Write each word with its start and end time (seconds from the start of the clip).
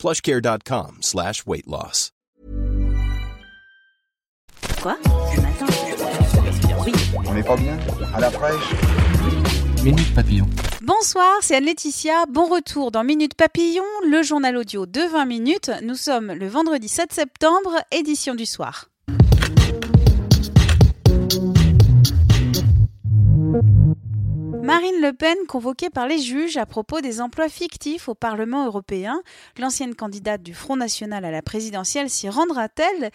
plushcare.com 0.00 0.98
slash 1.02 1.46
weight 1.46 1.66
loss. 1.66 2.10
Quoi? 4.80 4.96
Matin? 5.42 5.66
Oui. 6.86 6.92
On 7.28 7.34
n'est 7.34 7.42
pas 7.42 7.56
bien? 7.56 7.78
À 8.14 8.20
la 8.20 8.30
fraîche? 8.30 8.74
Minute 9.84 10.14
Papillon. 10.14 10.46
Bonsoir, 10.80 11.30
c'est 11.42 11.56
Anne-Laetitia. 11.56 12.24
Bon 12.30 12.46
retour 12.46 12.90
dans 12.90 13.04
Minute 13.04 13.34
Papillon, 13.34 13.84
le 14.08 14.22
journal 14.22 14.56
audio 14.56 14.86
de 14.86 15.02
20 15.02 15.26
minutes. 15.26 15.70
Nous 15.82 15.96
sommes 15.96 16.32
le 16.32 16.48
vendredi 16.48 16.88
7 16.88 17.12
septembre, 17.12 17.76
édition 17.92 18.34
du 18.34 18.46
soir. 18.46 18.89
Marine 24.62 25.00
Le 25.00 25.12
Pen 25.12 25.36
convoquée 25.48 25.88
par 25.88 26.06
les 26.06 26.18
juges 26.18 26.58
à 26.58 26.66
propos 26.66 27.00
des 27.00 27.20
emplois 27.20 27.48
fictifs 27.48 28.08
au 28.08 28.14
Parlement 28.14 28.66
européen. 28.66 29.22
L'ancienne 29.58 29.94
candidate 29.94 30.42
du 30.42 30.54
Front 30.54 30.76
National 30.76 31.24
à 31.24 31.30
la 31.30 31.42
présidentielle 31.42 32.10
s'y 32.10 32.28
rendra-t-elle? 32.28 33.10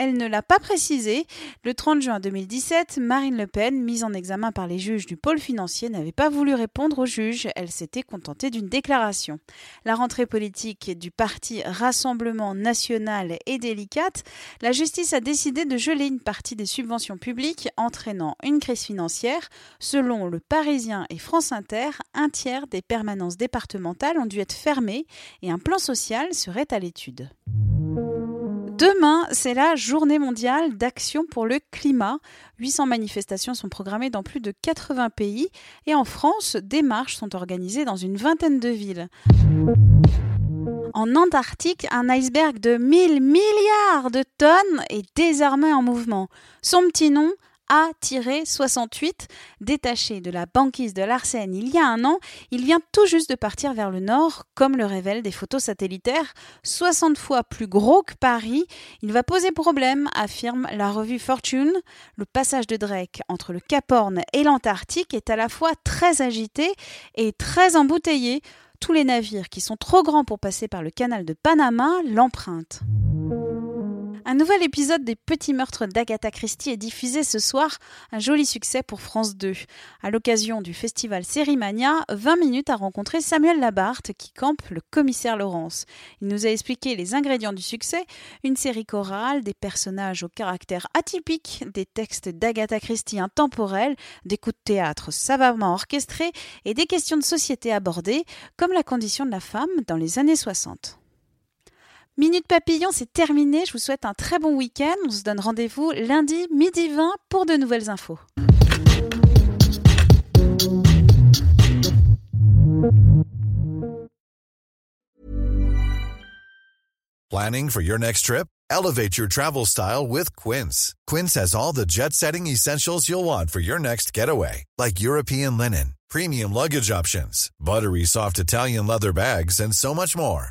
Elle 0.00 0.16
ne 0.16 0.26
l'a 0.26 0.40
pas 0.40 0.58
précisé. 0.58 1.26
Le 1.62 1.74
30 1.74 2.00
juin 2.00 2.20
2017, 2.20 2.96
Marine 3.02 3.36
Le 3.36 3.46
Pen, 3.46 3.84
mise 3.84 4.02
en 4.02 4.14
examen 4.14 4.50
par 4.50 4.66
les 4.66 4.78
juges 4.78 5.04
du 5.04 5.18
pôle 5.18 5.38
financier, 5.38 5.90
n'avait 5.90 6.10
pas 6.10 6.30
voulu 6.30 6.54
répondre 6.54 7.00
aux 7.00 7.06
juges. 7.06 7.48
Elle 7.54 7.70
s'était 7.70 8.02
contentée 8.02 8.48
d'une 8.48 8.70
déclaration. 8.70 9.38
La 9.84 9.94
rentrée 9.94 10.24
politique 10.24 10.98
du 10.98 11.10
parti 11.10 11.62
Rassemblement 11.66 12.54
national 12.54 13.36
est 13.44 13.58
délicate. 13.58 14.24
La 14.62 14.72
justice 14.72 15.12
a 15.12 15.20
décidé 15.20 15.66
de 15.66 15.76
geler 15.76 16.06
une 16.06 16.20
partie 16.20 16.56
des 16.56 16.64
subventions 16.64 17.18
publiques, 17.18 17.68
entraînant 17.76 18.36
une 18.42 18.58
crise 18.58 18.84
financière. 18.84 19.50
Selon 19.80 20.28
Le 20.28 20.40
Parisien 20.40 21.04
et 21.10 21.18
France 21.18 21.52
Inter, 21.52 21.90
un 22.14 22.30
tiers 22.30 22.66
des 22.68 22.80
permanences 22.80 23.36
départementales 23.36 24.16
ont 24.18 24.24
dû 24.24 24.40
être 24.40 24.54
fermées 24.54 25.04
et 25.42 25.50
un 25.50 25.58
plan 25.58 25.78
social 25.78 26.32
serait 26.32 26.72
à 26.72 26.78
l'étude. 26.78 27.28
Demain, 28.80 29.26
c'est 29.30 29.52
la 29.52 29.76
journée 29.76 30.18
mondiale 30.18 30.74
d'action 30.74 31.26
pour 31.30 31.44
le 31.44 31.58
climat. 31.70 32.18
800 32.60 32.86
manifestations 32.86 33.52
sont 33.52 33.68
programmées 33.68 34.08
dans 34.08 34.22
plus 34.22 34.40
de 34.40 34.54
80 34.62 35.10
pays 35.10 35.50
et 35.86 35.94
en 35.94 36.04
France, 36.04 36.56
des 36.56 36.80
marches 36.80 37.16
sont 37.16 37.36
organisées 37.36 37.84
dans 37.84 37.96
une 37.96 38.16
vingtaine 38.16 38.58
de 38.58 38.70
villes. 38.70 39.08
En 40.94 41.14
Antarctique, 41.14 41.86
un 41.90 42.08
iceberg 42.08 42.58
de 42.58 42.78
1000 42.78 43.20
milliards 43.20 44.10
de 44.10 44.24
tonnes 44.38 44.82
est 44.88 45.04
désormais 45.14 45.74
en 45.74 45.82
mouvement. 45.82 46.28
Son 46.62 46.80
petit 46.88 47.10
nom, 47.10 47.30
a-68, 47.70 49.28
détaché 49.60 50.20
de 50.20 50.30
la 50.30 50.44
banquise 50.44 50.92
de 50.92 51.02
l'Arsène 51.02 51.54
il 51.54 51.68
y 51.68 51.78
a 51.78 51.86
un 51.86 52.04
an, 52.04 52.18
il 52.50 52.64
vient 52.64 52.80
tout 52.92 53.06
juste 53.06 53.30
de 53.30 53.34
partir 53.34 53.72
vers 53.72 53.90
le 53.90 54.00
nord, 54.00 54.44
comme 54.54 54.76
le 54.76 54.84
révèlent 54.84 55.22
des 55.22 55.30
photos 55.30 55.62
satellitaires, 55.62 56.34
60 56.64 57.16
fois 57.16 57.44
plus 57.44 57.66
gros 57.66 58.02
que 58.02 58.14
Paris. 58.14 58.66
Il 59.02 59.12
va 59.12 59.22
poser 59.22 59.52
problème, 59.52 60.08
affirme 60.14 60.66
la 60.72 60.90
revue 60.90 61.18
Fortune. 61.18 61.72
Le 62.16 62.24
passage 62.24 62.66
de 62.66 62.76
Drake 62.76 63.20
entre 63.28 63.52
le 63.52 63.60
Cap 63.60 63.90
Horn 63.90 64.20
et 64.32 64.42
l'Antarctique 64.42 65.14
est 65.14 65.30
à 65.30 65.36
la 65.36 65.48
fois 65.48 65.72
très 65.84 66.22
agité 66.22 66.72
et 67.14 67.32
très 67.32 67.76
embouteillé. 67.76 68.42
Tous 68.80 68.92
les 68.92 69.04
navires 69.04 69.48
qui 69.48 69.60
sont 69.60 69.76
trop 69.76 70.02
grands 70.02 70.24
pour 70.24 70.38
passer 70.38 70.66
par 70.66 70.82
le 70.82 70.90
canal 70.90 71.24
de 71.24 71.34
Panama 71.34 71.90
l'empruntent. 72.06 72.80
Un 74.26 74.34
nouvel 74.34 74.62
épisode 74.62 75.02
des 75.02 75.16
Petits 75.16 75.54
meurtres 75.54 75.86
d'Agatha 75.86 76.30
Christie 76.30 76.70
est 76.70 76.76
diffusé 76.76 77.24
ce 77.24 77.38
soir, 77.38 77.78
un 78.12 78.18
joli 78.18 78.44
succès 78.44 78.82
pour 78.82 79.00
France 79.00 79.36
2. 79.36 79.54
À 80.02 80.10
l'occasion 80.10 80.60
du 80.60 80.74
festival 80.74 81.24
Sérimania, 81.24 82.04
20 82.10 82.36
minutes 82.36 82.70
a 82.70 82.76
rencontré 82.76 83.20
Samuel 83.22 83.60
Labarthe 83.60 84.12
qui 84.18 84.32
campe 84.32 84.62
le 84.70 84.82
commissaire 84.90 85.36
Laurence. 85.36 85.86
Il 86.20 86.28
nous 86.28 86.46
a 86.46 86.50
expliqué 86.50 86.96
les 86.96 87.14
ingrédients 87.14 87.54
du 87.54 87.62
succès, 87.62 88.04
une 88.44 88.56
série 88.56 88.84
chorale, 88.84 89.42
des 89.42 89.54
personnages 89.54 90.22
au 90.22 90.28
caractère 90.28 90.86
atypique, 90.92 91.64
des 91.72 91.86
textes 91.86 92.28
d'Agatha 92.28 92.78
Christie 92.78 93.20
intemporels, 93.20 93.96
des 94.26 94.36
coups 94.36 94.56
de 94.56 94.74
théâtre 94.74 95.12
savamment 95.12 95.72
orchestrés 95.72 96.32
et 96.66 96.74
des 96.74 96.86
questions 96.86 97.16
de 97.16 97.24
société 97.24 97.72
abordées, 97.72 98.24
comme 98.58 98.72
la 98.72 98.82
condition 98.82 99.24
de 99.24 99.30
la 99.30 99.40
femme 99.40 99.70
dans 99.86 99.96
les 99.96 100.18
années 100.18 100.36
60. 100.36 100.99
Minute 102.16 102.46
Papillon, 102.48 102.90
c'est 102.92 103.12
terminé. 103.12 103.64
Je 103.66 103.72
vous 103.72 103.78
souhaite 103.78 104.04
un 104.04 104.14
très 104.14 104.38
bon 104.38 104.54
week-end. 104.54 104.96
On 105.06 105.10
se 105.10 105.22
donne 105.22 105.40
rendez-vous 105.40 105.92
lundi 105.92 106.46
midi 106.54 106.88
20 106.88 107.12
pour 107.28 107.46
de 107.46 107.54
nouvelles 107.54 107.88
infos. 107.88 108.18
Planning 117.30 117.70
for 117.70 117.80
your 117.80 117.96
next 117.98 118.22
trip? 118.22 118.48
Elevate 118.70 119.16
your 119.16 119.28
travel 119.28 119.64
style 119.64 120.06
with 120.06 120.34
Quince. 120.34 120.94
Quince 121.06 121.34
has 121.34 121.54
all 121.54 121.72
the 121.72 121.86
jet 121.86 122.12
setting 122.12 122.48
essentials 122.48 123.08
you'll 123.08 123.24
want 123.24 123.50
for 123.50 123.60
your 123.60 123.78
next 123.78 124.12
getaway, 124.12 124.64
like 124.78 125.00
European 125.00 125.56
linen, 125.56 125.94
premium 126.08 126.52
luggage 126.52 126.90
options, 126.90 127.50
buttery 127.60 128.04
soft 128.04 128.38
Italian 128.38 128.86
leather 128.86 129.12
bags, 129.12 129.60
and 129.60 129.74
so 129.74 129.94
much 129.94 130.16
more 130.16 130.50